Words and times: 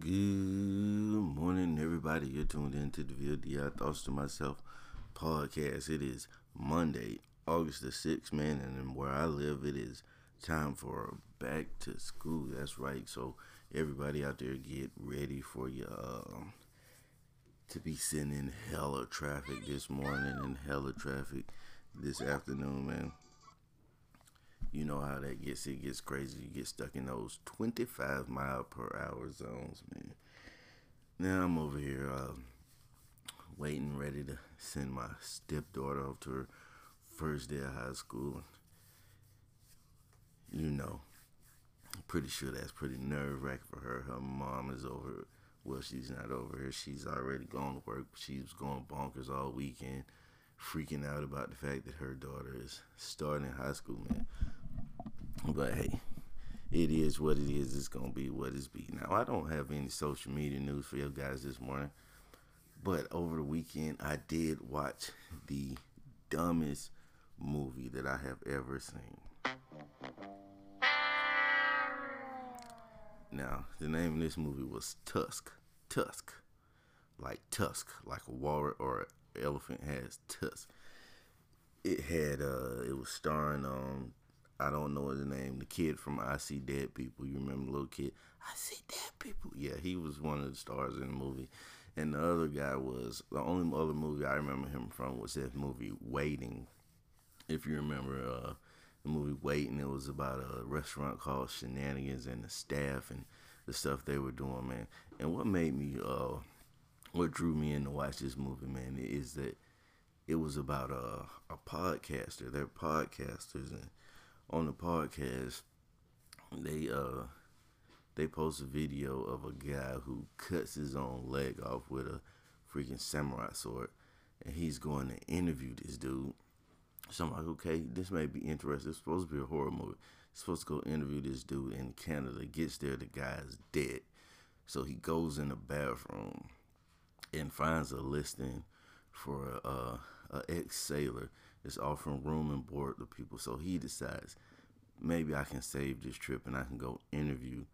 Good 0.00 0.08
morning, 0.10 1.78
everybody. 1.78 2.26
You're 2.26 2.44
tuned 2.44 2.74
in 2.74 2.90
to 2.92 3.04
the 3.04 3.12
VLDI 3.12 3.76
Thoughts 3.76 4.00
to 4.04 4.10
Myself 4.10 4.62
podcast. 5.14 5.90
It 5.90 6.00
is 6.00 6.26
Monday, 6.58 7.18
August 7.46 7.82
the 7.82 7.88
6th, 7.88 8.32
man, 8.32 8.62
and 8.64 8.96
where 8.96 9.10
I 9.10 9.26
live, 9.26 9.62
it 9.62 9.76
is 9.76 10.02
time 10.42 10.72
for 10.72 11.18
back 11.38 11.66
to 11.80 12.00
school. 12.00 12.46
That's 12.50 12.78
right. 12.78 13.06
So, 13.06 13.34
everybody 13.74 14.24
out 14.24 14.38
there, 14.38 14.54
get 14.54 14.90
ready 14.98 15.42
for 15.42 15.68
your. 15.68 15.92
Uh, 15.92 16.44
to 17.68 17.78
be 17.78 17.98
in 18.12 18.52
hella 18.70 19.04
traffic 19.04 19.66
this 19.68 19.90
morning 19.90 20.34
and 20.42 20.56
hella 20.66 20.94
traffic 20.94 21.44
this 21.94 22.22
afternoon, 22.22 22.86
man. 22.86 23.12
You 24.72 24.84
know 24.84 25.00
how 25.00 25.18
that 25.18 25.42
gets. 25.44 25.66
It 25.66 25.82
gets 25.82 26.00
crazy. 26.00 26.38
You 26.42 26.48
get 26.48 26.66
stuck 26.68 26.94
in 26.94 27.06
those 27.06 27.38
25 27.44 28.28
mile 28.28 28.62
per 28.62 28.96
hour 28.96 29.30
zones, 29.32 29.82
man. 29.92 30.12
Now 31.18 31.44
I'm 31.44 31.58
over 31.58 31.78
here 31.78 32.10
uh, 32.10 32.32
waiting, 33.56 33.98
ready 33.98 34.22
to 34.24 34.38
send 34.58 34.92
my 34.92 35.08
stepdaughter 35.20 36.06
off 36.06 36.20
to 36.20 36.30
her 36.30 36.48
first 37.08 37.50
day 37.50 37.58
of 37.58 37.74
high 37.74 37.92
school. 37.94 38.42
You 40.52 40.70
know, 40.70 41.00
I'm 41.94 42.02
pretty 42.06 42.28
sure 42.28 42.50
that's 42.50 42.72
pretty 42.72 42.96
nerve 42.96 43.42
wracking 43.42 43.66
for 43.70 43.80
her. 43.80 44.04
Her 44.06 44.20
mom 44.20 44.72
is 44.74 44.84
over. 44.84 45.26
Well, 45.64 45.80
she's 45.82 46.10
not 46.10 46.30
over 46.30 46.56
here. 46.56 46.72
She's 46.72 47.06
already 47.06 47.44
gone 47.44 47.74
to 47.74 47.82
work. 47.84 48.06
She's 48.16 48.52
going 48.52 48.86
bonkers 48.88 49.28
all 49.28 49.50
weekend, 49.50 50.04
freaking 50.58 51.06
out 51.06 51.22
about 51.22 51.50
the 51.50 51.56
fact 51.56 51.84
that 51.86 51.96
her 51.96 52.14
daughter 52.14 52.56
is 52.64 52.80
starting 52.96 53.50
high 53.52 53.74
school, 53.74 54.06
man. 54.08 54.26
But 55.46 55.74
hey, 55.74 56.00
it 56.70 56.90
is 56.90 57.18
what 57.18 57.38
it 57.38 57.50
is. 57.50 57.74
It's 57.76 57.88
gonna 57.88 58.12
be 58.12 58.30
what 58.30 58.52
it's 58.52 58.68
be. 58.68 58.86
Now 58.92 59.08
I 59.10 59.24
don't 59.24 59.50
have 59.50 59.70
any 59.70 59.88
social 59.88 60.32
media 60.32 60.60
news 60.60 60.86
for 60.86 60.96
you 60.96 61.10
guys 61.10 61.42
this 61.42 61.60
morning, 61.60 61.90
but 62.82 63.06
over 63.10 63.36
the 63.36 63.42
weekend 63.42 63.98
I 64.00 64.18
did 64.28 64.60
watch 64.68 65.10
the 65.46 65.76
dumbest 66.28 66.90
movie 67.38 67.88
that 67.88 68.06
I 68.06 68.18
have 68.18 68.38
ever 68.46 68.78
seen. 68.78 69.18
Now 73.32 73.64
the 73.78 73.88
name 73.88 74.14
of 74.14 74.20
this 74.20 74.36
movie 74.36 74.62
was 74.64 74.96
Tusk. 75.06 75.52
Tusk, 75.88 76.34
like 77.18 77.40
tusk, 77.50 77.88
like 78.04 78.22
a 78.28 78.30
walrus 78.30 78.76
or 78.78 79.00
an 79.34 79.42
elephant 79.42 79.80
has 79.82 80.20
tusk. 80.28 80.68
It 81.82 82.00
had 82.02 82.40
uh, 82.40 82.82
it 82.88 82.96
was 82.96 83.08
starring 83.08 83.64
um 83.64 84.12
I 84.60 84.70
don't 84.70 84.94
know 84.94 85.08
his 85.08 85.24
name. 85.24 85.58
The 85.58 85.64
kid 85.64 85.98
from 85.98 86.20
I 86.20 86.36
See 86.36 86.58
Dead 86.58 86.94
People. 86.94 87.26
You 87.26 87.38
remember 87.38 87.66
the 87.66 87.72
little 87.72 87.86
kid? 87.86 88.12
I 88.42 88.52
See 88.54 88.82
Dead 88.88 89.10
People. 89.18 89.52
Yeah, 89.56 89.76
he 89.82 89.96
was 89.96 90.20
one 90.20 90.38
of 90.40 90.50
the 90.50 90.56
stars 90.56 90.94
in 90.96 91.06
the 91.06 91.06
movie. 91.06 91.48
And 91.96 92.14
the 92.14 92.22
other 92.22 92.46
guy 92.46 92.76
was 92.76 93.22
the 93.32 93.40
only 93.40 93.76
other 93.76 93.92
movie 93.92 94.24
I 94.24 94.34
remember 94.34 94.68
him 94.68 94.88
from 94.90 95.18
was 95.18 95.34
that 95.34 95.56
movie 95.56 95.92
Waiting. 96.00 96.66
If 97.48 97.66
you 97.66 97.76
remember 97.76 98.22
uh, 98.26 98.52
the 99.02 99.08
movie 99.08 99.36
Waiting, 99.42 99.80
it 99.80 99.88
was 99.88 100.08
about 100.08 100.38
a 100.38 100.64
restaurant 100.64 101.18
called 101.18 101.50
Shenanigans 101.50 102.26
and 102.26 102.44
the 102.44 102.50
staff 102.50 103.10
and 103.10 103.24
the 103.66 103.72
stuff 103.72 104.04
they 104.04 104.18
were 104.18 104.30
doing, 104.30 104.68
man. 104.68 104.86
And 105.18 105.34
what 105.34 105.46
made 105.46 105.74
me, 105.74 105.96
uh, 106.04 106.36
what 107.12 107.32
drew 107.32 107.54
me 107.54 107.72
in 107.72 107.84
to 107.84 107.90
watch 107.90 108.18
this 108.18 108.36
movie, 108.36 108.66
man, 108.66 108.96
is 108.98 109.34
that 109.34 109.56
it 110.26 110.36
was 110.36 110.56
about 110.56 110.90
a, 110.90 111.24
a 111.52 111.56
podcaster. 111.66 112.52
They're 112.52 112.66
podcasters, 112.66 113.70
and 113.72 113.90
on 114.50 114.66
the 114.66 114.72
podcast, 114.72 115.62
they 116.52 116.88
uh 116.90 117.24
they 118.16 118.26
post 118.26 118.60
a 118.60 118.64
video 118.64 119.20
of 119.22 119.44
a 119.44 119.52
guy 119.52 119.94
who 120.02 120.26
cuts 120.36 120.74
his 120.74 120.96
own 120.96 121.24
leg 121.26 121.60
off 121.64 121.82
with 121.88 122.06
a 122.06 122.20
freaking 122.72 123.00
samurai 123.00 123.48
sword, 123.52 123.88
and 124.44 124.54
he's 124.54 124.78
going 124.78 125.08
to 125.08 125.32
interview 125.32 125.74
this 125.74 125.96
dude. 125.96 126.34
So 127.10 127.24
I'm 127.24 127.32
like, 127.32 127.46
okay, 127.46 127.82
this 127.92 128.10
may 128.10 128.26
be 128.26 128.40
interesting. 128.40 128.90
It's 128.90 128.98
supposed 128.98 129.28
to 129.28 129.34
be 129.34 129.40
a 129.40 129.46
horror 129.46 129.70
movie. 129.70 129.96
He's 130.32 130.40
supposed 130.40 130.66
to 130.66 130.80
go 130.80 130.90
interview 130.90 131.20
this 131.20 131.42
dude 131.42 131.72
in 131.72 131.92
Canada. 131.92 132.44
Gets 132.44 132.78
there, 132.78 132.96
the 132.96 133.06
guy's 133.06 133.58
dead. 133.72 134.00
So 134.66 134.84
he 134.84 134.94
goes 134.94 135.38
in 135.38 135.48
the 135.48 135.56
bathroom 135.56 136.48
and 137.32 137.52
finds 137.52 137.90
a 137.90 138.00
listing 138.00 138.64
for 139.10 139.60
a, 139.64 139.98
a 140.30 140.42
ex 140.48 140.76
sailor 140.76 141.30
is 141.64 141.78
offering 141.78 142.22
room 142.22 142.50
and 142.50 142.66
board 142.66 142.94
to 142.98 143.06
people. 143.06 143.38
So 143.38 143.56
he 143.56 143.78
decides 143.78 144.36
maybe 145.00 145.34
I 145.34 145.44
can 145.44 145.62
save 145.62 146.02
this 146.02 146.16
trip 146.16 146.46
and 146.46 146.56
I 146.56 146.64
can 146.64 146.78
go 146.78 147.00
interview 147.12 147.64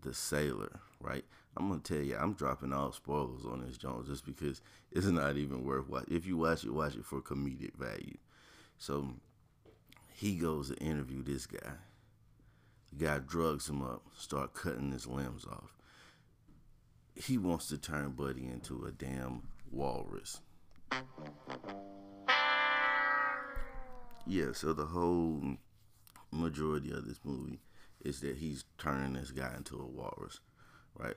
the 0.00 0.14
sailor, 0.14 0.80
right? 1.00 1.24
I'm 1.56 1.68
gonna 1.68 1.80
tell 1.80 1.98
you, 1.98 2.16
I'm 2.16 2.34
dropping 2.34 2.72
all 2.72 2.92
spoilers 2.92 3.44
on 3.44 3.64
this 3.64 3.78
Jones 3.78 4.08
just 4.08 4.26
because 4.26 4.60
it's 4.90 5.06
not 5.06 5.36
even 5.36 5.64
worth 5.64 5.88
watching. 5.88 6.14
If 6.14 6.26
you 6.26 6.36
watch 6.36 6.64
it, 6.64 6.72
watch 6.72 6.94
it 6.94 7.04
for 7.04 7.20
comedic 7.20 7.74
value. 7.76 8.18
So 8.78 9.14
he 10.14 10.36
goes 10.36 10.70
to 10.70 10.76
interview 10.76 11.22
this 11.22 11.46
guy. 11.46 11.72
The 12.92 13.04
guy 13.04 13.18
drugs 13.18 13.68
him 13.68 13.82
up, 13.82 14.02
start 14.16 14.54
cutting 14.54 14.92
his 14.92 15.06
limbs 15.06 15.44
off. 15.46 15.74
He 17.14 17.38
wants 17.38 17.68
to 17.68 17.78
turn 17.78 18.10
Buddy 18.10 18.46
into 18.46 18.84
a 18.84 18.92
damn 18.92 19.48
walrus. 19.70 20.40
Yeah, 24.26 24.52
so 24.52 24.72
the 24.72 24.86
whole 24.86 25.42
majority 26.32 26.90
of 26.92 27.06
this 27.06 27.20
movie 27.24 27.60
is 28.04 28.20
that 28.20 28.36
he's 28.36 28.64
turning 28.78 29.14
this 29.14 29.30
guy 29.30 29.52
into 29.56 29.76
a 29.76 29.86
walrus, 29.86 30.40
right? 30.98 31.16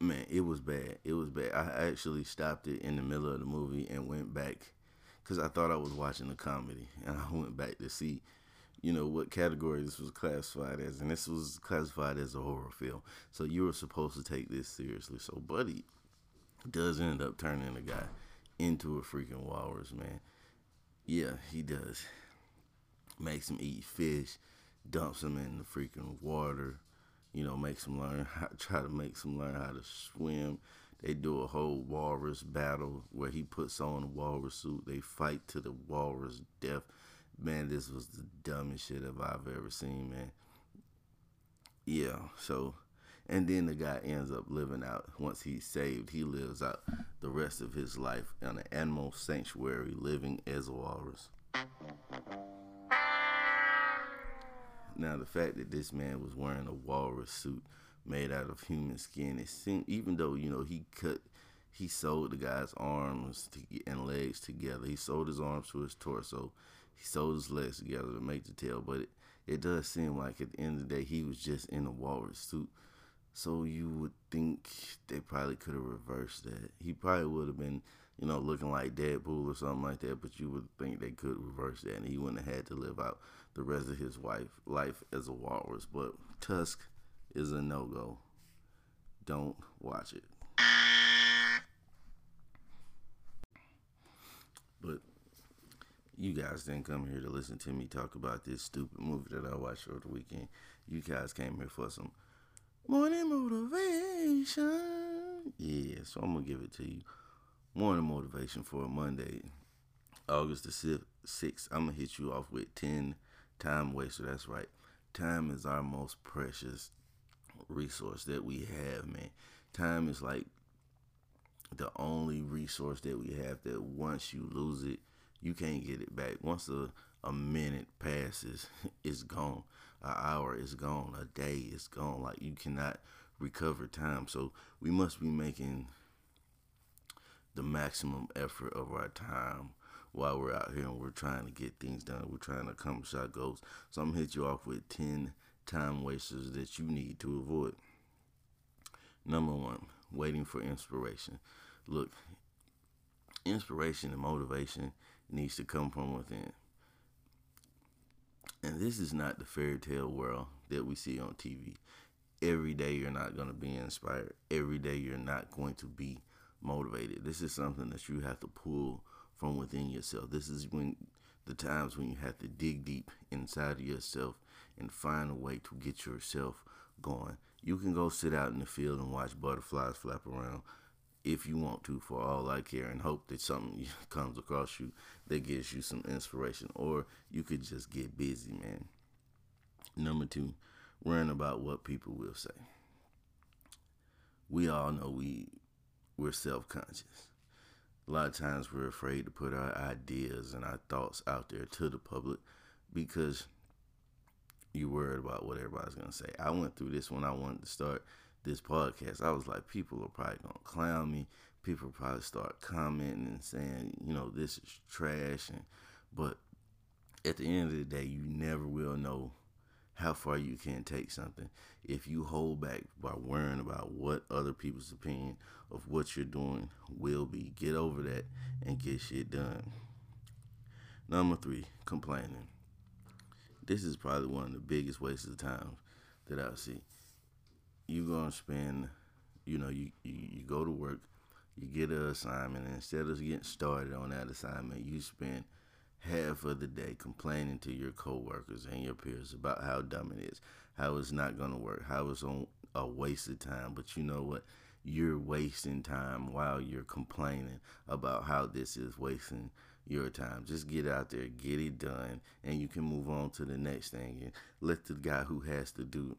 Man, 0.00 0.24
it 0.30 0.40
was 0.40 0.60
bad. 0.60 0.98
It 1.04 1.12
was 1.12 1.28
bad. 1.28 1.52
I 1.52 1.88
actually 1.88 2.24
stopped 2.24 2.68
it 2.68 2.80
in 2.82 2.96
the 2.96 3.02
middle 3.02 3.30
of 3.30 3.40
the 3.40 3.46
movie 3.46 3.86
and 3.90 4.08
went 4.08 4.32
back 4.32 4.72
because 5.22 5.38
I 5.38 5.48
thought 5.48 5.70
I 5.70 5.76
was 5.76 5.92
watching 5.92 6.30
a 6.30 6.34
comedy, 6.34 6.88
and 7.06 7.16
I 7.18 7.34
went 7.34 7.56
back 7.56 7.76
to 7.78 7.90
see, 7.90 8.22
you 8.80 8.92
know, 8.92 9.06
what 9.06 9.30
category 9.30 9.82
this 9.82 9.98
was 9.98 10.10
classified 10.10 10.80
as, 10.80 11.00
and 11.00 11.10
this 11.10 11.28
was 11.28 11.58
classified 11.58 12.16
as 12.16 12.34
a 12.34 12.40
horror 12.40 12.70
film. 12.78 13.02
So 13.30 13.44
you 13.44 13.64
were 13.64 13.72
supposed 13.74 14.16
to 14.16 14.22
take 14.22 14.48
this 14.48 14.68
seriously. 14.68 15.18
So 15.18 15.42
Buddy 15.46 15.84
does 16.70 16.98
end 16.98 17.20
up 17.20 17.36
turning 17.36 17.74
the 17.74 17.82
guy 17.82 18.04
into 18.58 18.98
a 18.98 19.02
freaking 19.02 19.42
walrus, 19.42 19.92
man. 19.92 20.20
Yeah, 21.08 21.38
he 21.50 21.62
does. 21.62 22.04
Makes 23.18 23.48
him 23.48 23.56
eat 23.60 23.82
fish, 23.82 24.36
dumps 24.88 25.22
him 25.22 25.38
in 25.38 25.56
the 25.56 25.64
freaking 25.64 26.20
water, 26.20 26.80
you 27.32 27.44
know, 27.44 27.56
makes 27.56 27.86
him 27.86 27.98
learn 27.98 28.26
how 28.34 28.48
try 28.58 28.82
to 28.82 28.90
make 28.90 29.18
him 29.24 29.38
learn 29.38 29.54
how 29.54 29.72
to 29.72 29.80
swim. 29.82 30.58
They 31.02 31.14
do 31.14 31.40
a 31.40 31.46
whole 31.46 31.80
walrus 31.80 32.42
battle 32.42 33.04
where 33.10 33.30
he 33.30 33.42
puts 33.42 33.80
on 33.80 34.02
a 34.02 34.06
walrus 34.06 34.56
suit. 34.56 34.84
They 34.86 35.00
fight 35.00 35.48
to 35.48 35.60
the 35.60 35.72
walrus 35.72 36.42
death. 36.60 36.82
Man, 37.40 37.70
this 37.70 37.88
was 37.88 38.08
the 38.08 38.26
dumbest 38.44 38.86
shit 38.86 39.02
I've 39.02 39.48
ever 39.48 39.70
seen, 39.70 40.10
man. 40.10 40.32
Yeah, 41.86 42.18
so 42.38 42.74
and 43.26 43.48
then 43.48 43.64
the 43.64 43.74
guy 43.74 44.00
ends 44.04 44.30
up 44.30 44.44
living 44.48 44.84
out 44.84 45.06
once 45.18 45.40
he's 45.40 45.64
saved 45.64 46.10
he 46.10 46.22
lives 46.22 46.62
out 46.62 46.82
the 47.20 47.28
rest 47.28 47.60
of 47.60 47.74
his 47.74 47.98
life 47.98 48.34
in 48.40 48.48
an 48.48 48.64
animal 48.70 49.12
sanctuary 49.12 49.92
living 49.94 50.40
as 50.46 50.68
a 50.68 50.72
walrus. 50.72 51.28
Now 54.96 55.16
the 55.16 55.26
fact 55.26 55.56
that 55.56 55.70
this 55.70 55.92
man 55.92 56.22
was 56.22 56.34
wearing 56.34 56.66
a 56.66 56.72
walrus 56.72 57.30
suit 57.30 57.62
made 58.04 58.32
out 58.32 58.48
of 58.48 58.60
human 58.62 58.96
skin 58.96 59.38
it 59.38 59.48
seemed 59.48 59.84
even 59.86 60.16
though 60.16 60.34
you 60.34 60.48
know 60.48 60.62
he 60.62 60.84
cut 60.98 61.18
he 61.70 61.86
sewed 61.86 62.32
the 62.32 62.36
guy's 62.36 62.72
arms 62.76 63.48
to, 63.52 63.60
and 63.86 64.06
legs 64.06 64.40
together. 64.40 64.86
He 64.86 64.96
sewed 64.96 65.28
his 65.28 65.38
arms 65.38 65.68
to 65.70 65.82
his 65.82 65.94
torso. 65.94 66.50
He 66.96 67.04
sewed 67.04 67.34
his 67.34 67.50
legs 67.50 67.78
together 67.78 68.08
to 68.08 68.20
make 68.20 68.44
the 68.44 68.52
tail 68.52 68.82
but 68.84 69.00
it, 69.02 69.08
it 69.46 69.60
does 69.60 69.86
seem 69.86 70.16
like 70.16 70.40
at 70.40 70.52
the 70.52 70.60
end 70.60 70.80
of 70.80 70.88
the 70.88 70.94
day 70.96 71.04
he 71.04 71.22
was 71.22 71.38
just 71.38 71.68
in 71.68 71.86
a 71.86 71.90
walrus 71.90 72.38
suit 72.38 72.68
so 73.38 73.62
you 73.62 73.88
would 73.88 74.10
think 74.32 74.68
they 75.06 75.20
probably 75.20 75.54
could 75.54 75.74
have 75.74 75.84
reversed 75.84 76.42
that. 76.42 76.72
He 76.82 76.92
probably 76.92 77.26
would 77.26 77.46
have 77.46 77.56
been, 77.56 77.82
you 78.20 78.26
know, 78.26 78.40
looking 78.40 78.72
like 78.72 78.96
Deadpool 78.96 79.48
or 79.48 79.54
something 79.54 79.84
like 79.84 80.00
that. 80.00 80.20
But 80.20 80.40
you 80.40 80.50
would 80.50 80.66
think 80.76 80.98
they 80.98 81.12
could 81.12 81.36
reverse 81.38 81.82
that, 81.82 81.98
and 81.98 82.08
he 82.08 82.18
wouldn't 82.18 82.44
have 82.44 82.52
had 82.52 82.66
to 82.66 82.74
live 82.74 82.98
out 82.98 83.20
the 83.54 83.62
rest 83.62 83.88
of 83.88 83.96
his 83.96 84.18
wife 84.18 84.48
life 84.66 85.04
as 85.12 85.28
a 85.28 85.32
walrus. 85.32 85.86
But 85.86 86.14
Tusk 86.40 86.80
is 87.32 87.52
a 87.52 87.62
no 87.62 87.84
go. 87.84 88.18
Don't 89.24 89.54
watch 89.80 90.14
it. 90.14 90.24
But 94.82 94.98
you 96.18 96.32
guys 96.32 96.64
didn't 96.64 96.86
come 96.86 97.08
here 97.08 97.20
to 97.20 97.30
listen 97.30 97.56
to 97.58 97.70
me 97.70 97.84
talk 97.84 98.16
about 98.16 98.44
this 98.44 98.62
stupid 98.62 98.98
movie 98.98 99.28
that 99.30 99.46
I 99.46 99.54
watched 99.54 99.86
over 99.88 100.00
the 100.00 100.08
weekend. 100.08 100.48
You 100.88 101.02
guys 101.02 101.32
came 101.32 101.56
here 101.56 101.68
for 101.68 101.88
some 101.88 102.10
Morning 102.90 103.28
motivation. 103.28 104.72
Yeah, 105.58 105.98
so 106.04 106.22
I'm 106.22 106.32
gonna 106.32 106.46
give 106.46 106.62
it 106.62 106.72
to 106.78 106.84
you. 106.90 107.02
Morning 107.74 108.04
motivation 108.04 108.62
for 108.62 108.86
a 108.86 108.88
Monday, 108.88 109.42
August 110.26 110.64
the 110.64 111.02
sixth. 111.26 111.68
I'm 111.70 111.84
gonna 111.84 111.98
hit 111.98 112.18
you 112.18 112.32
off 112.32 112.50
with 112.50 112.74
ten 112.74 113.16
time 113.58 113.92
waster. 113.92 114.22
That's 114.22 114.48
right. 114.48 114.70
Time 115.12 115.50
is 115.50 115.66
our 115.66 115.82
most 115.82 116.24
precious 116.24 116.90
resource 117.68 118.24
that 118.24 118.42
we 118.42 118.60
have, 118.60 119.06
man. 119.06 119.28
Time 119.74 120.08
is 120.08 120.22
like 120.22 120.46
the 121.76 121.90
only 121.96 122.40
resource 122.40 123.02
that 123.02 123.18
we 123.18 123.34
have 123.34 123.62
that 123.64 123.82
once 123.82 124.32
you 124.32 124.48
lose 124.50 124.82
it, 124.82 125.00
you 125.42 125.52
can't 125.52 125.86
get 125.86 126.00
it 126.00 126.16
back. 126.16 126.36
Once 126.40 126.70
a, 126.70 126.88
a 127.24 127.32
minute 127.32 127.86
passes, 127.98 128.66
it's 129.04 129.22
gone. 129.22 129.64
An 130.02 130.14
hour 130.16 130.56
is 130.56 130.74
gone. 130.74 131.14
A 131.20 131.24
day 131.38 131.56
is 131.56 131.88
gone. 131.88 132.22
Like 132.22 132.40
you 132.40 132.52
cannot 132.52 132.98
recover 133.38 133.86
time. 133.86 134.28
So 134.28 134.52
we 134.80 134.90
must 134.90 135.20
be 135.20 135.28
making 135.28 135.88
the 137.54 137.62
maximum 137.62 138.28
effort 138.36 138.72
of 138.74 138.92
our 138.92 139.08
time 139.08 139.70
while 140.12 140.38
we're 140.38 140.54
out 140.54 140.72
here 140.74 140.84
and 140.84 141.00
we're 141.00 141.10
trying 141.10 141.46
to 141.46 141.52
get 141.52 141.78
things 141.80 142.04
done. 142.04 142.28
We're 142.30 142.38
trying 142.38 142.66
to 142.66 142.72
accomplish 142.72 143.14
our 143.14 143.26
goals. 143.26 143.60
So 143.90 144.02
I'm 144.02 144.10
gonna 144.10 144.20
hit 144.20 144.34
you 144.34 144.46
off 144.46 144.66
with 144.66 144.88
10 144.88 145.32
time 145.66 146.04
wasters 146.04 146.52
that 146.52 146.78
you 146.78 146.86
need 146.86 147.18
to 147.20 147.40
avoid. 147.40 147.74
Number 149.26 149.52
one, 149.52 149.86
waiting 150.10 150.44
for 150.44 150.62
inspiration. 150.62 151.38
Look, 151.86 152.12
inspiration 153.44 154.12
and 154.12 154.20
motivation 154.20 154.92
needs 155.30 155.56
to 155.56 155.64
come 155.64 155.90
from 155.90 156.14
within. 156.14 156.52
And 158.62 158.80
this 158.80 158.98
is 158.98 159.12
not 159.12 159.38
the 159.38 159.44
fairy 159.44 159.78
tale 159.78 160.08
world 160.08 160.46
that 160.68 160.84
we 160.84 160.94
see 160.94 161.20
on 161.20 161.34
TV. 161.34 161.74
Every 162.42 162.74
day 162.74 162.92
you're 162.92 163.10
not 163.10 163.36
going 163.36 163.48
to 163.48 163.54
be 163.54 163.76
inspired. 163.76 164.32
Every 164.50 164.78
day 164.78 164.96
you're 164.96 165.16
not 165.16 165.50
going 165.50 165.74
to 165.76 165.86
be 165.86 166.18
motivated. 166.60 167.24
This 167.24 167.40
is 167.40 167.52
something 167.52 167.90
that 167.90 168.08
you 168.08 168.20
have 168.20 168.40
to 168.40 168.48
pull 168.48 169.02
from 169.36 169.56
within 169.56 169.90
yourself. 169.90 170.30
This 170.30 170.48
is 170.48 170.66
when 170.70 170.96
the 171.46 171.54
times 171.54 171.96
when 171.96 172.10
you 172.10 172.16
have 172.22 172.38
to 172.38 172.48
dig 172.48 172.84
deep 172.84 173.10
inside 173.30 173.72
of 173.72 173.80
yourself 173.80 174.34
and 174.78 174.92
find 174.92 175.30
a 175.30 175.34
way 175.34 175.60
to 175.64 175.76
get 175.82 176.04
yourself 176.04 176.62
going. 177.00 177.36
You 177.62 177.76
can 177.76 177.94
go 177.94 178.08
sit 178.08 178.34
out 178.34 178.52
in 178.52 178.60
the 178.60 178.66
field 178.66 179.00
and 179.00 179.12
watch 179.12 179.40
butterflies 179.40 179.96
flap 179.96 180.26
around 180.26 180.62
if 181.28 181.46
you 181.46 181.58
want 181.58 181.84
to, 181.84 182.00
for 182.00 182.22
all 182.22 182.48
I 182.48 182.62
care, 182.62 182.86
and 182.86 183.02
hope 183.02 183.28
that 183.28 183.40
something 183.40 183.84
comes 184.08 184.38
across 184.38 184.80
you 184.80 184.92
that 185.26 185.46
gives 185.46 185.72
you 185.74 185.82
some 185.82 186.02
inspiration. 186.08 186.70
Or 186.74 187.06
you 187.30 187.42
could 187.42 187.62
just 187.62 187.90
get 187.90 188.16
busy, 188.16 188.52
man. 188.52 188.86
Number 189.94 190.24
two, 190.24 190.54
worrying 191.04 191.28
about 191.28 191.60
what 191.60 191.84
people 191.84 192.14
will 192.14 192.34
say. 192.34 192.50
We 194.48 194.70
all 194.70 194.90
know 194.90 195.10
we 195.10 195.48
we're 196.16 196.32
self 196.32 196.66
conscious. 196.68 197.28
A 198.08 198.10
lot 198.10 198.26
of 198.26 198.36
times 198.36 198.72
we're 198.72 198.88
afraid 198.88 199.26
to 199.26 199.30
put 199.30 199.52
our 199.52 199.76
ideas 199.76 200.54
and 200.54 200.64
our 200.64 200.80
thoughts 200.88 201.22
out 201.26 201.50
there 201.50 201.66
to 201.66 201.90
the 201.90 201.98
public 201.98 202.38
because 202.94 203.46
you're 204.72 204.88
worried 204.88 205.18
about 205.18 205.44
what 205.44 205.58
everybody's 205.58 205.94
gonna 205.94 206.10
say. 206.10 206.30
I 206.38 206.50
went 206.50 206.74
through 206.74 206.90
this 206.90 207.10
when 207.10 207.24
I 207.24 207.32
wanted 207.32 207.60
to 207.60 207.68
start 207.68 208.02
this 208.48 208.60
podcast. 208.60 209.22
I 209.22 209.30
was 209.30 209.46
like, 209.46 209.68
people 209.68 210.02
are 210.02 210.08
probably 210.08 210.38
gonna 210.42 210.58
clown 210.64 211.12
me. 211.12 211.26
People 211.62 211.90
probably 211.90 212.22
start 212.22 212.60
commenting 212.60 213.26
and 213.26 213.44
saying, 213.44 213.94
you 214.04 214.14
know, 214.14 214.30
this 214.30 214.58
is 214.58 214.80
trash. 214.90 215.50
And 215.50 215.62
but 216.14 216.38
at 217.24 217.36
the 217.36 217.46
end 217.46 217.70
of 217.70 217.76
the 217.76 217.84
day, 217.84 218.04
you 218.04 218.22
never 218.22 218.66
will 218.66 218.96
know 218.96 219.32
how 219.94 220.14
far 220.14 220.38
you 220.38 220.56
can 220.56 220.84
take 220.84 221.10
something 221.10 221.50
if 221.84 222.06
you 222.06 222.24
hold 222.24 222.60
back 222.60 222.82
by 223.00 223.12
worrying 223.14 223.60
about 223.60 223.90
what 223.90 224.22
other 224.30 224.52
people's 224.52 224.92
opinion 224.92 225.36
of 225.70 225.88
what 225.88 226.16
you're 226.16 226.24
doing 226.24 226.70
will 226.96 227.26
be. 227.26 227.52
Get 227.56 227.74
over 227.74 228.02
that 228.02 228.24
and 228.64 228.78
get 228.78 229.00
shit 229.00 229.30
done. 229.30 229.72
Number 231.08 231.36
three, 231.36 231.64
complaining. 231.84 232.46
This 233.66 233.84
is 233.84 233.96
probably 233.96 234.28
one 234.28 234.46
of 234.46 234.52
the 234.52 234.60
biggest 234.60 235.00
wastes 235.00 235.26
of 235.26 235.36
time 235.36 235.76
that 236.28 236.38
I 236.38 236.54
see. 236.54 236.80
You're 237.90 238.04
gonna 238.04 238.30
spend, 238.30 238.90
you 239.46 239.56
know, 239.56 239.70
you, 239.70 239.90
you, 240.02 240.12
you 240.14 240.42
go 240.42 240.62
to 240.62 240.70
work, 240.70 241.00
you 241.56 241.66
get 241.66 241.88
an 241.88 242.10
assignment, 242.10 242.66
and 242.66 242.74
instead 242.74 243.06
of 243.06 243.18
getting 243.18 243.42
started 243.42 243.94
on 243.94 244.10
that 244.10 244.28
assignment, 244.28 244.84
you 244.84 245.00
spend 245.00 245.44
half 246.00 246.44
of 246.44 246.60
the 246.60 246.66
day 246.66 246.94
complaining 246.98 247.58
to 247.60 247.72
your 247.72 247.92
coworkers 247.92 248.66
and 248.70 248.84
your 248.84 248.94
peers 248.94 249.32
about 249.32 249.64
how 249.64 249.80
dumb 249.80 250.12
it 250.18 250.22
is, 250.30 250.42
how 250.76 250.98
it's 250.98 251.12
not 251.12 251.38
to 251.38 251.56
work, 251.56 251.82
how 251.88 252.10
it's 252.10 252.22
on 252.22 252.46
a 252.74 252.86
waste 252.86 253.28
of 253.28 253.38
time. 253.38 253.72
But 253.74 253.96
you 253.96 254.02
know 254.02 254.22
what? 254.22 254.44
You're 254.84 255.18
wasting 255.18 255.82
time 255.82 256.30
while 256.30 256.60
you're 256.60 256.82
complaining 256.82 257.60
about 257.88 258.24
how 258.24 258.44
this 258.44 258.76
is 258.76 258.98
wasting 258.98 259.50
your 259.86 260.10
time. 260.10 260.44
Just 260.46 260.68
get 260.68 260.86
out 260.86 261.08
there, 261.08 261.26
get 261.26 261.58
it 261.58 261.78
done, 261.78 262.20
and 262.44 262.60
you 262.60 262.68
can 262.68 262.82
move 262.82 263.08
on 263.08 263.30
to 263.30 263.46
the 263.46 263.56
next 263.56 263.90
thing 263.90 264.20
and 264.22 264.32
let 264.60 264.84
the 264.84 264.92
guy 264.92 265.22
who 265.22 265.40
has 265.40 265.70
to 265.72 265.84
do 265.84 266.16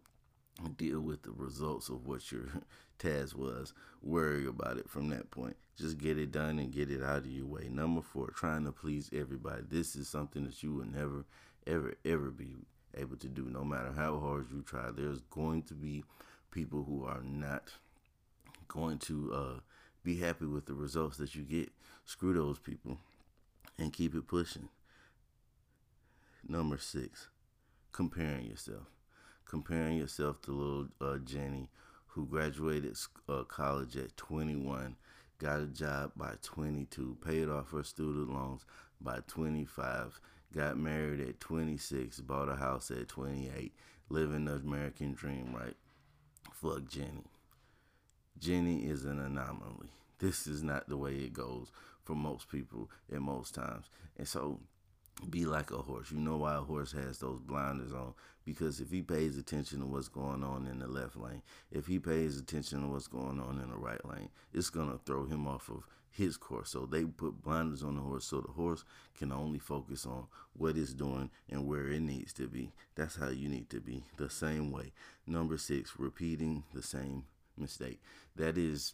deal 0.68 1.02
with 1.02 1.24
the 1.24 1.32
results 1.32 1.90
of 1.90 2.06
what 2.06 2.32
your 2.32 2.48
task 3.00 3.38
was. 3.38 3.74
Worry 4.02 4.46
about 4.46 4.78
it 4.78 4.90
from 4.90 5.10
that 5.10 5.32
point. 5.32 5.56
Just 5.78 5.98
get 5.98 6.18
it 6.18 6.32
done 6.32 6.60
and 6.60 6.72
get 6.72 6.92
it 6.92 7.02
out 7.02 7.20
of 7.20 7.28
your 7.28 7.46
way. 7.46 7.70
Number 7.70 8.02
four, 8.02 8.32
trying 8.32 8.66
to 8.66 8.72
please 8.72 9.10
everybody. 9.14 9.64
This 9.70 9.96
is 9.96 10.10
something 10.10 10.44
that 10.46 10.62
you 10.62 10.74
will 10.74 10.86
never, 10.86 11.26
ever, 11.66 11.96
ever 12.04 12.32
be 12.32 12.58
able 12.96 13.16
to 13.18 13.28
do, 13.28 13.44
no 13.50 13.64
matter 13.64 13.94
how 13.96 14.20
hard 14.20 14.48
you 14.52 14.62
try. 14.62 14.90
There's 14.92 15.22
going 15.30 15.64
to 15.64 15.74
be 15.74 16.04
people 16.52 16.84
who 16.84 17.06
are 17.06 17.22
not 17.24 17.72
going 18.68 18.98
to 19.00 19.34
uh, 19.34 19.60
be 20.04 20.18
happy 20.18 20.46
with 20.46 20.66
the 20.66 20.74
results 20.74 21.18
that 21.18 21.36
you 21.36 21.44
get. 21.44 21.70
Screw 22.06 22.34
those 22.34 22.60
people 22.60 22.98
and 23.78 23.94
keep 23.94 24.16
it 24.16 24.28
pushing. 24.28 24.70
Number 26.48 26.78
six, 26.78 27.30
comparing 27.92 28.46
yourself 28.46 28.88
comparing 29.50 29.98
yourself 29.98 30.42
to 30.44 30.52
little 30.52 30.88
uh, 31.02 31.18
Jenny, 31.18 31.70
who 32.08 32.26
graduated 32.28 32.96
uh, 33.28 33.44
college 33.44 33.98
at 33.98 34.16
21, 34.16 34.96
got 35.40 35.62
a 35.62 35.66
job 35.66 36.12
by 36.16 36.34
22, 36.44 37.18
paid 37.26 37.50
off 37.50 37.72
her 37.72 37.84
student 37.84 38.32
loans 38.32 38.66
by 39.02 39.20
25, 39.28 40.20
got 40.56 40.78
married 40.78 41.20
at 41.20 41.40
26, 41.40 42.20
bought 42.22 42.50
a 42.50 42.56
house 42.56 42.92
at 42.92 43.08
28, 43.08 43.74
living 44.10 44.46
the 44.46 44.54
American 44.54 45.14
dream, 45.14 45.54
right? 45.54 45.76
Fuck 46.54 46.88
Jenny. 46.88 47.26
Jenny 48.38 48.86
is 48.86 49.04
an 49.06 49.20
anomaly. 49.20 49.90
This 50.20 50.46
is 50.46 50.62
not 50.62 50.88
the 50.88 50.98
way 50.98 51.16
it 51.16 51.34
goes 51.34 51.72
for 52.04 52.16
most 52.16 52.50
people 52.50 52.90
at 53.12 53.22
most 53.22 53.56
times. 53.56 53.86
And 54.18 54.28
so 54.28 54.60
be 55.30 55.46
like 55.46 55.72
a 55.72 55.78
horse. 55.78 56.12
You 56.12 56.20
know 56.20 56.38
why 56.38 56.56
a 56.56 56.62
horse 56.62 56.92
has 56.94 57.20
those 57.20 57.40
blinders 57.40 57.94
on? 57.94 58.14
Because 58.46 58.80
if 58.80 58.90
he 58.92 59.02
pays 59.02 59.38
attention 59.38 59.80
to 59.80 59.86
what's 59.86 60.08
going 60.08 60.44
on 60.44 60.66
in 60.68 60.80
the 60.80 60.88
left 60.88 61.16
lane, 61.16 61.42
if 61.72 61.88
he 61.88 62.00
pays 62.00 62.40
attention 62.40 62.82
to 62.82 62.88
what's 62.88 63.08
going 63.08 63.40
on 63.40 63.60
in 63.62 63.70
the 63.70 63.78
right 63.78 64.04
lane, 64.06 64.30
it's 64.54 64.70
going 64.70 64.92
to 64.92 65.00
throw 65.06 65.26
him 65.26 65.48
off 65.48 65.70
of 65.70 65.84
his 66.10 66.38
course. 66.38 66.72
So 66.72 66.86
they 66.86 67.06
put 67.06 67.44
blinders 67.44 67.84
on 67.84 67.96
the 67.96 68.02
horse 68.02 68.26
so 68.26 68.42
the 68.42 68.52
horse 68.52 68.84
can 69.18 69.32
only 69.32 69.60
focus 69.60 70.06
on 70.06 70.28
what 70.54 70.78
it's 70.78 70.94
doing 70.94 71.30
and 71.50 71.68
where 71.68 71.88
it 71.88 72.02
needs 72.02 72.34
to 72.34 72.48
be. 72.48 72.72
That's 72.96 73.16
how 73.16 73.30
you 73.30 73.50
need 73.50 73.70
to 73.70 73.80
be. 73.80 74.04
The 74.18 74.30
same 74.30 74.72
way. 74.72 74.94
Number 75.28 75.58
six, 75.58 75.94
repeating 75.98 76.64
the 76.74 76.82
same 76.82 77.26
mistake. 77.58 78.02
That 78.36 78.58
is 78.58 78.94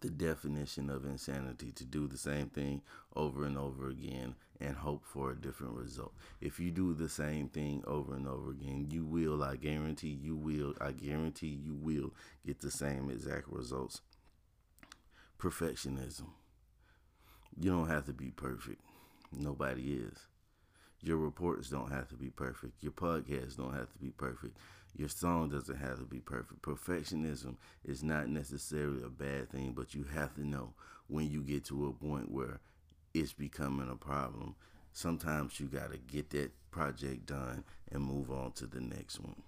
the 0.00 0.10
definition 0.10 0.90
of 0.90 1.04
insanity 1.04 1.72
to 1.72 1.84
do 1.84 2.06
the 2.06 2.18
same 2.18 2.48
thing 2.48 2.82
over 3.14 3.44
and 3.44 3.56
over 3.56 3.88
again 3.88 4.34
and 4.60 4.76
hope 4.76 5.04
for 5.04 5.30
a 5.30 5.40
different 5.40 5.74
result. 5.74 6.12
If 6.40 6.58
you 6.58 6.70
do 6.70 6.94
the 6.94 7.08
same 7.08 7.48
thing 7.48 7.82
over 7.86 8.14
and 8.14 8.26
over 8.26 8.50
again, 8.50 8.88
you 8.90 9.04
will, 9.04 9.42
I 9.42 9.56
guarantee 9.56 10.18
you 10.20 10.36
will, 10.36 10.74
I 10.80 10.92
guarantee 10.92 11.60
you 11.64 11.74
will 11.74 12.12
get 12.44 12.60
the 12.60 12.70
same 12.70 13.10
exact 13.10 13.48
results. 13.48 14.00
Perfectionism. 15.38 16.28
You 17.58 17.70
don't 17.70 17.88
have 17.88 18.06
to 18.06 18.12
be 18.12 18.30
perfect. 18.30 18.80
Nobody 19.32 19.94
is. 19.94 20.18
Your 21.06 21.18
reports 21.18 21.70
don't 21.70 21.92
have 21.92 22.08
to 22.08 22.16
be 22.16 22.30
perfect. 22.30 22.82
Your 22.82 22.90
podcasts 22.90 23.56
don't 23.56 23.74
have 23.74 23.92
to 23.92 23.98
be 24.00 24.10
perfect. 24.10 24.56
Your 24.96 25.08
song 25.08 25.50
doesn't 25.50 25.78
have 25.78 25.98
to 25.98 26.04
be 26.04 26.18
perfect. 26.18 26.62
Perfectionism 26.62 27.54
is 27.84 28.02
not 28.02 28.28
necessarily 28.28 29.04
a 29.04 29.08
bad 29.08 29.48
thing, 29.52 29.72
but 29.72 29.94
you 29.94 30.04
have 30.12 30.34
to 30.34 30.44
know 30.44 30.72
when 31.06 31.30
you 31.30 31.42
get 31.42 31.64
to 31.66 31.86
a 31.86 31.92
point 31.92 32.32
where 32.32 32.58
it's 33.14 33.32
becoming 33.32 33.88
a 33.88 33.94
problem. 33.94 34.56
Sometimes 34.92 35.60
you 35.60 35.68
got 35.68 35.92
to 35.92 35.98
get 35.98 36.30
that 36.30 36.50
project 36.72 37.26
done 37.26 37.62
and 37.92 38.02
move 38.02 38.32
on 38.32 38.50
to 38.52 38.66
the 38.66 38.80
next 38.80 39.20
one. 39.20 39.40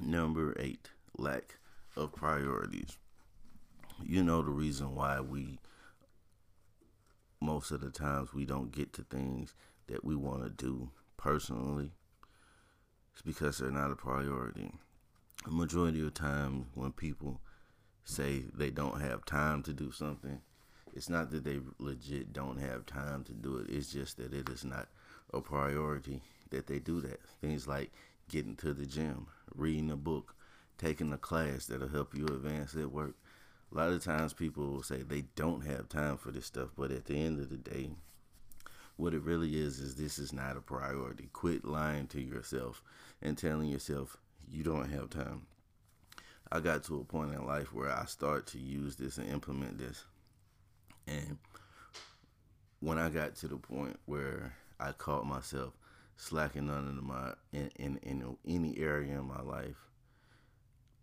Number 0.00 0.56
eight, 0.58 0.88
lack 1.16 1.54
of 1.96 2.12
priorities. 2.12 2.98
You 4.04 4.24
know 4.24 4.42
the 4.42 4.50
reason 4.50 4.96
why 4.96 5.20
we, 5.20 5.60
most 7.58 7.72
of 7.72 7.80
the 7.80 7.90
times, 7.90 8.32
we 8.32 8.44
don't 8.44 8.70
get 8.70 8.92
to 8.92 9.02
things 9.02 9.52
that 9.88 10.04
we 10.04 10.14
want 10.14 10.44
to 10.44 10.48
do 10.48 10.90
personally 11.16 11.90
it's 13.12 13.22
because 13.22 13.58
they're 13.58 13.72
not 13.72 13.90
a 13.90 13.96
priority. 13.96 14.70
The 15.44 15.50
majority 15.50 16.06
of 16.06 16.14
time 16.14 16.66
when 16.76 16.92
people 16.92 17.40
say 18.04 18.44
they 18.54 18.70
don't 18.70 19.00
have 19.00 19.24
time 19.24 19.64
to 19.64 19.72
do 19.72 19.90
something, 19.90 20.40
it's 20.94 21.08
not 21.08 21.32
that 21.32 21.42
they 21.42 21.58
legit 21.80 22.32
don't 22.32 22.60
have 22.60 22.86
time 22.86 23.24
to 23.24 23.32
do 23.32 23.56
it. 23.56 23.66
It's 23.68 23.92
just 23.92 24.18
that 24.18 24.32
it 24.32 24.48
is 24.48 24.64
not 24.64 24.86
a 25.34 25.40
priority 25.40 26.22
that 26.50 26.68
they 26.68 26.78
do 26.78 27.00
that. 27.00 27.18
Things 27.40 27.66
like 27.66 27.90
getting 28.28 28.54
to 28.58 28.72
the 28.72 28.86
gym, 28.86 29.26
reading 29.52 29.90
a 29.90 29.96
book, 29.96 30.36
taking 30.78 31.12
a 31.12 31.18
class 31.18 31.66
that'll 31.66 31.88
help 31.88 32.14
you 32.14 32.24
advance 32.26 32.76
at 32.76 32.92
work. 32.92 33.16
A 33.70 33.76
lot 33.76 33.92
of 33.92 34.02
times 34.02 34.32
people 34.32 34.66
will 34.66 34.82
say 34.82 35.02
they 35.02 35.24
don't 35.36 35.66
have 35.66 35.88
time 35.88 36.16
for 36.16 36.30
this 36.30 36.46
stuff, 36.46 36.70
but 36.76 36.90
at 36.90 37.04
the 37.04 37.14
end 37.14 37.38
of 37.38 37.50
the 37.50 37.56
day, 37.56 37.90
what 38.96 39.14
it 39.14 39.22
really 39.22 39.56
is 39.56 39.78
is 39.78 39.94
this 39.94 40.18
is 40.18 40.32
not 40.32 40.56
a 40.56 40.60
priority. 40.60 41.28
Quit 41.32 41.64
lying 41.64 42.06
to 42.08 42.20
yourself 42.20 42.82
and 43.20 43.36
telling 43.36 43.68
yourself 43.68 44.16
you 44.50 44.62
don't 44.62 44.90
have 44.90 45.10
time. 45.10 45.46
I 46.50 46.60
got 46.60 46.82
to 46.84 46.98
a 47.00 47.04
point 47.04 47.34
in 47.34 47.46
life 47.46 47.74
where 47.74 47.90
I 47.90 48.06
start 48.06 48.46
to 48.48 48.58
use 48.58 48.96
this 48.96 49.18
and 49.18 49.28
implement 49.28 49.78
this. 49.78 50.04
And 51.06 51.36
when 52.80 52.98
I 52.98 53.10
got 53.10 53.34
to 53.36 53.48
the 53.48 53.56
point 53.56 53.98
where 54.06 54.54
I 54.80 54.92
caught 54.92 55.26
myself 55.26 55.74
slacking 56.16 56.70
under 56.70 57.02
my 57.02 57.34
in, 57.52 57.70
in 57.76 57.98
in 57.98 58.36
any 58.46 58.78
area 58.78 59.18
in 59.18 59.26
my 59.26 59.42
life, 59.42 59.76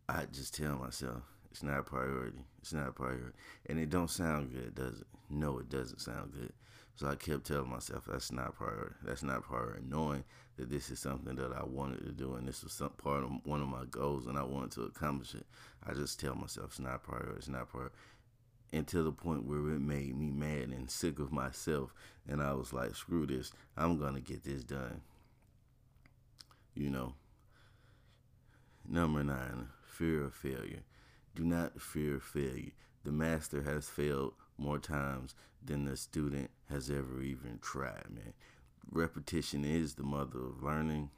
I 0.09 0.25
just 0.31 0.55
tell 0.55 0.77
myself 0.77 1.21
it's 1.55 1.63
not 1.63 1.79
a 1.79 1.83
priority. 1.83 2.43
It's 2.59 2.73
not 2.73 2.89
a 2.89 2.91
priority, 2.91 3.31
and 3.67 3.79
it 3.79 3.89
don't 3.89 4.09
sound 4.09 4.51
good, 4.51 4.75
does 4.75 4.99
it? 4.99 5.07
No, 5.29 5.57
it 5.59 5.69
doesn't 5.69 6.01
sound 6.01 6.33
good. 6.33 6.51
So 6.97 7.07
I 7.07 7.15
kept 7.15 7.45
telling 7.45 7.69
myself 7.69 8.03
that's 8.05 8.29
not 8.29 8.55
priority. 8.55 8.95
That's 9.05 9.23
not 9.23 9.43
priority. 9.43 9.85
Knowing 9.87 10.25
that 10.57 10.69
this 10.69 10.89
is 10.89 10.99
something 10.99 11.33
that 11.35 11.53
I 11.53 11.63
wanted 11.63 12.03
to 12.03 12.11
do, 12.11 12.33
and 12.35 12.45
this 12.45 12.61
was 12.61 12.73
some 12.73 12.89
part 12.89 13.23
of 13.23 13.31
one 13.45 13.61
of 13.61 13.69
my 13.69 13.85
goals, 13.89 14.27
and 14.27 14.37
I 14.37 14.43
wanted 14.43 14.71
to 14.71 14.81
accomplish 14.81 15.33
it. 15.33 15.45
I 15.87 15.93
just 15.93 16.19
tell 16.19 16.35
myself 16.35 16.71
it's 16.71 16.79
not 16.81 17.03
priority. 17.03 17.37
It's 17.37 17.47
not 17.47 17.69
priority 17.69 17.95
until 18.73 19.05
the 19.05 19.13
point 19.13 19.45
where 19.45 19.59
it 19.59 19.79
made 19.79 20.13
me 20.13 20.31
mad 20.31 20.75
and 20.75 20.91
sick 20.91 21.19
of 21.19 21.31
myself. 21.31 21.93
And 22.27 22.41
I 22.41 22.51
was 22.51 22.73
like, 22.73 22.95
screw 22.95 23.25
this. 23.25 23.53
I'm 23.77 23.97
going 23.97 24.15
to 24.15 24.19
get 24.19 24.43
this 24.43 24.65
done. 24.65 24.99
You 26.73 26.89
know. 26.89 27.13
Number 28.85 29.23
nine, 29.23 29.69
fear 29.87 30.25
of 30.25 30.33
failure. 30.33 30.83
Do 31.35 31.43
not 31.43 31.81
fear 31.81 32.19
failure. 32.19 32.71
The 33.03 33.11
master 33.11 33.61
has 33.63 33.89
failed 33.89 34.33
more 34.57 34.79
times 34.79 35.35
than 35.63 35.85
the 35.85 35.97
student 35.97 36.49
has 36.69 36.89
ever 36.89 37.21
even 37.21 37.59
tried, 37.61 38.09
man. 38.09 38.33
Repetition 38.89 39.65
is 39.65 39.95
the 39.95 40.03
mother 40.03 40.39
of 40.39 40.63
learning, 40.63 41.09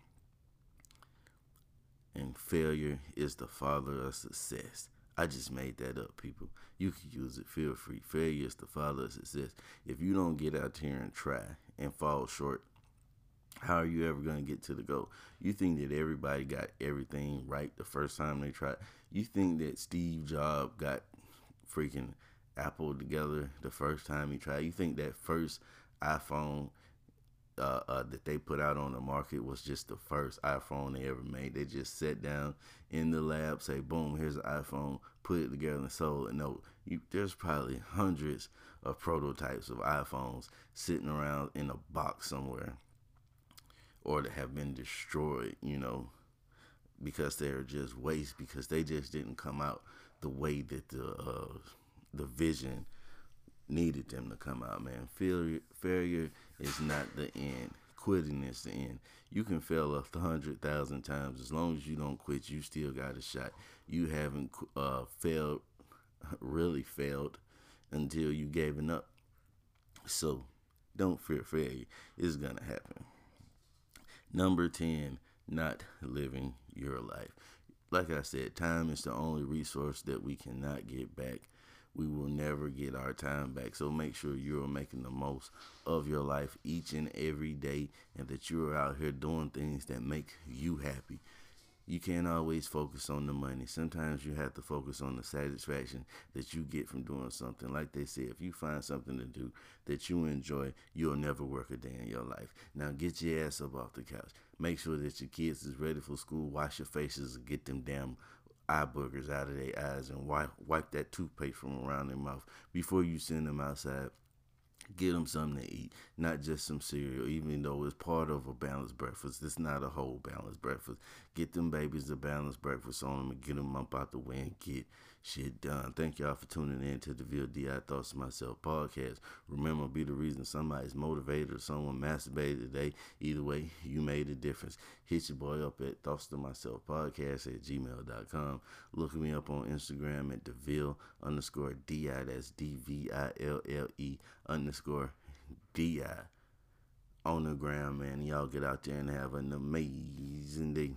and 2.16 2.38
failure 2.38 3.00
is 3.16 3.36
the 3.36 3.48
father 3.48 4.02
of 4.02 4.16
success. 4.16 4.90
I 5.18 5.28
just 5.28 5.52
made 5.52 5.78
that 5.78 5.98
up, 5.98 6.20
people. 6.22 6.50
You 6.78 6.92
can 6.92 7.12
use 7.12 7.38
it. 7.38 7.48
Feel 7.48 7.76
free. 7.76 8.02
Failure 8.04 8.48
is 8.48 8.56
the 8.56 8.68
father 8.68 9.06
of 9.06 9.14
success. 9.14 9.52
If 9.86 10.02
you 10.02 10.14
don't 10.14 10.38
get 10.38 10.56
out 10.56 10.78
here 10.78 10.98
and 10.98 11.14
try 11.14 11.42
and 11.78 11.94
fall 11.94 12.28
short, 12.28 12.64
how 13.62 13.78
are 13.78 13.86
you 13.86 14.08
ever 14.08 14.20
going 14.20 14.38
to 14.38 14.42
get 14.42 14.64
to 14.64 14.74
the 14.74 14.84
goal? 14.84 15.10
You 15.42 15.54
think 15.54 15.80
that 15.80 15.96
everybody 15.96 16.44
got 16.44 16.70
everything 16.82 17.44
right 17.48 17.72
the 17.78 17.84
first 17.84 18.18
time 18.18 18.42
they 18.42 18.52
tried? 18.52 18.78
You 19.12 19.24
think 19.24 19.60
that 19.60 19.78
Steve 19.80 20.26
Jobs 20.26 20.76
got 20.78 21.04
freaking 21.72 22.14
Apple 22.58 22.94
together 22.96 23.50
the 23.62 23.72
first 23.72 24.06
time 24.06 24.32
he 24.32 24.38
tried? 24.38 24.60
You 24.60 24.72
think 24.72 24.98
that 24.98 25.16
first 25.16 25.62
iPhone 26.02 26.70
uh, 27.58 27.80
uh, 27.88 28.04
that 28.04 28.24
they 28.26 28.38
put 28.38 28.60
out 28.60 28.78
on 28.78 28.92
the 28.92 29.00
market 29.00 29.44
was 29.44 29.62
just 29.62 29.88
the 29.88 29.96
first 29.96 30.42
iPhone 30.44 30.94
they 30.94 31.08
ever 31.08 31.24
made. 31.24 31.56
They 31.56 31.66
just 31.66 31.98
sat 31.98 32.22
down 32.22 32.56
in 32.92 33.12
the 33.12 33.22
lab, 33.22 33.62
say, 33.62 33.80
"Boom, 33.80 34.18
here's 34.18 34.36
an 34.36 34.44
iPhone." 34.44 35.00
Put 35.24 35.40
it 35.40 35.50
together 35.50 35.78
and 35.78 35.92
sold 35.92 36.30
it. 36.30 36.36
No, 36.36 36.62
you, 36.86 37.02
there's 37.12 37.34
probably 37.34 37.82
hundreds 37.94 38.50
of 38.84 39.00
prototypes 39.00 39.70
of 39.70 39.78
iPhones 39.78 40.50
sitting 40.74 41.10
around 41.10 41.50
in 41.56 41.70
a 41.70 41.76
box 41.92 42.30
somewhere, 42.30 42.78
or 44.08 44.24
that 44.24 44.32
have 44.32 44.56
been 44.56 44.74
destroyed. 44.74 45.56
You 45.62 45.78
know, 45.78 46.10
because 47.04 47.36
they're 47.36 47.62
just 47.62 47.96
waste 47.96 48.38
because 48.40 48.68
they 48.68 48.84
just 48.84 49.12
didn't 49.12 49.38
come 49.38 49.62
out 49.62 49.84
the 50.22 50.30
way 50.30 50.62
that 50.64 50.90
the 50.90 51.06
uh, 51.06 51.58
the 52.14 52.26
vision 52.26 52.86
needed 53.70 54.10
them 54.10 54.30
to 54.30 54.36
come 54.36 54.64
out, 54.64 54.84
man. 54.84 55.08
Failure, 55.14 55.60
failure 55.74 56.32
is 56.60 56.80
not 56.80 57.16
the 57.16 57.30
end. 57.36 57.72
Quitting 57.96 58.44
is 58.44 58.64
the 58.64 58.72
end. 58.72 59.00
You 59.32 59.44
can 59.44 59.60
fail 59.60 59.94
a 59.96 60.20
hundred 60.20 60.62
thousand 60.62 61.02
times. 61.02 61.42
As 61.42 61.52
long 61.52 61.76
as 61.76 61.86
you 61.86 61.96
don't 61.96 62.18
quit, 62.18 62.50
you 62.50 62.62
still 62.62 62.92
got 62.92 63.18
a 63.18 63.22
shot. 63.22 63.52
You 63.88 64.08
haven't 64.08 64.52
uh, 64.76 65.04
failed, 65.20 65.62
really 66.40 66.84
failed, 66.84 67.38
until 67.92 68.32
you 68.32 68.46
gave 68.46 68.78
it 68.78 68.90
up. 68.90 69.08
So, 70.06 70.46
don't 70.96 71.20
fear 71.20 71.44
failure. 71.44 71.86
It's 72.18 72.38
gonna 72.38 72.64
happen. 72.64 73.04
Number 74.38 74.70
ten, 74.70 75.18
not 75.48 75.84
living 76.00 76.54
your 76.76 77.00
life. 77.00 77.34
Like 77.90 78.12
I 78.12 78.22
said, 78.22 78.56
time 78.56 78.92
is 78.92 79.02
the 79.02 79.12
only 79.12 79.42
resource 79.42 80.04
that 80.04 80.22
we 80.22 80.36
cannot 80.36 80.86
get 80.86 81.16
back 81.16 81.50
we 81.98 82.08
will 82.08 82.28
never 82.28 82.70
get 82.70 82.96
our 82.96 83.12
time 83.12 83.54
back. 83.54 83.76
So 83.76 83.90
make 83.90 84.16
sure 84.16 84.36
you're 84.36 84.68
making 84.68 85.02
the 85.02 85.10
most 85.10 85.50
of 85.86 86.08
your 86.08 86.22
life 86.22 86.58
each 86.64 86.94
and 86.94 87.12
every 87.16 87.54
day 87.54 87.90
and 88.18 88.28
that 88.28 88.50
you're 88.50 88.78
out 88.78 88.98
here 88.98 89.12
doing 89.12 89.50
things 89.50 89.86
that 89.86 90.04
make 90.04 90.34
you 90.48 90.78
happy. 90.78 91.20
You 91.90 92.02
can't 92.02 92.28
always 92.28 92.68
focus 92.68 93.10
on 93.10 93.28
the 93.28 93.34
money. 93.34 93.66
Sometimes 93.66 94.26
you 94.26 94.34
have 94.34 94.54
to 94.56 94.62
focus 94.62 95.00
on 95.00 95.16
the 95.16 95.24
satisfaction 95.24 96.04
that 96.36 96.54
you 96.54 96.64
get 96.64 96.90
from 96.90 97.04
doing 97.04 97.30
something. 97.30 97.72
Like 97.72 97.94
they 97.94 98.04
say, 98.04 98.24
if 98.24 98.42
you 98.42 98.52
find 98.52 98.84
something 98.84 99.18
to 99.18 99.24
do 99.24 99.54
that 99.86 100.10
you 100.10 100.26
enjoy, 100.26 100.74
you'll 100.94 101.16
never 101.16 101.46
work 101.46 101.72
a 101.72 101.78
day 101.78 101.96
in 102.02 102.10
your 102.10 102.24
life. 102.24 102.54
Now 102.76 102.92
get 102.92 103.22
your 103.22 103.46
ass 103.46 103.62
up 103.62 103.74
off 103.74 103.94
the 103.94 104.02
couch. 104.02 104.32
Make 104.60 104.80
sure 104.80 104.98
that 104.98 105.22
your 105.22 105.30
kids 105.30 105.64
is 105.64 105.80
ready 105.80 106.02
for 106.02 106.18
school. 106.18 106.50
Wash 106.50 106.80
your 106.80 106.88
faces 106.88 107.38
and 107.38 107.46
get 107.46 107.64
them 107.64 107.82
damn 107.86 108.18
eye 108.68 108.86
boogers 108.86 109.30
out 109.30 109.48
of 109.48 109.56
their 109.56 109.80
eyes 109.80 110.10
and 110.10 110.28
wipe 110.28 110.52
wipe 110.66 110.92
that 110.92 111.14
toothpaste 111.14 111.56
from 111.56 111.88
around 111.88 112.10
their 112.10 112.18
mouth 112.18 112.46
before 112.74 113.02
you 113.02 113.18
send 113.18 113.48
them 113.48 113.62
outside. 113.62 114.10
Get 114.96 115.14
them 115.14 115.28
something 115.28 115.62
to 115.62 115.72
eat, 115.74 115.92
not 116.18 116.42
just 116.42 116.66
some 116.66 116.82
cereal, 116.82 117.28
even 117.28 117.62
though 117.62 117.84
it's 117.84 117.94
part 117.94 118.32
of 118.32 118.48
a 118.48 118.54
balanced 118.54 118.98
breakfast. 118.98 119.44
It's 119.44 119.60
not 119.60 119.84
a 119.84 119.90
whole 119.90 120.20
balanced 120.24 120.62
breakfast. 120.62 121.00
Get 121.36 121.54
them 121.54 121.70
babies 121.70 122.10
a 122.10 122.16
balanced 122.16 122.62
breakfast 122.62 123.04
on 123.04 123.18
them 123.18 123.32
and 123.32 123.42
get 123.42 123.58
them 123.58 123.76
up 123.76 123.94
out 123.94 124.12
the 124.12 124.18
way 124.18 124.40
and 124.40 124.60
get 124.60 124.86
shit 125.28 125.60
done. 125.60 125.94
Thank 125.94 126.20
y'all 126.20 126.36
for 126.36 126.46
tuning 126.46 126.82
in 126.88 127.00
to 127.02 127.14
the 127.14 127.24
VLDI 127.24 127.84
Thoughts 127.84 128.14
of 128.14 128.18
Myself 128.18 128.62
podcast. 128.62 129.18
Remember, 129.50 129.88
be 129.88 130.04
the 130.04 130.14
reason 130.14 130.46
somebody's 130.46 130.96
motivated 130.96 131.54
or 131.54 131.60
someone 131.60 132.00
masturbated 132.00 132.62
today. 132.62 132.94
Either 133.20 133.44
way, 133.44 133.70
you 133.84 134.02
made 134.02 134.30
a 134.30 134.36
difference. 134.36 134.78
Hit 135.06 135.28
your 135.28 135.38
boy 135.38 135.66
up 135.66 135.82
at 135.82 136.02
Thoughts 136.02 136.28
to 136.28 136.38
Myself 136.38 136.82
podcast 136.88 137.48
at 137.48 137.62
gmail.com. 137.62 138.62
Look 138.94 139.16
me 139.16 139.34
up 139.34 139.50
on 139.50 139.70
Instagram 139.70 140.32
at 140.32 140.46
DeVille 140.46 140.98
underscore 141.22 141.74
DI. 141.86 142.24
That's 142.26 142.52
D 142.52 142.78
V 142.88 143.10
I 143.14 143.32
L 143.42 143.62
L 143.70 143.88
E 143.98 144.18
underscore 144.48 145.12
DI 145.74 146.04
on 147.26 147.44
the 147.44 147.54
ground, 147.54 148.00
man. 148.00 148.26
Y'all 148.26 148.48
get 148.48 148.64
out 148.64 148.84
there 148.84 148.98
and 148.98 149.10
have 149.10 149.34
an 149.34 149.52
amazing 149.52 150.74
day. 150.74 150.94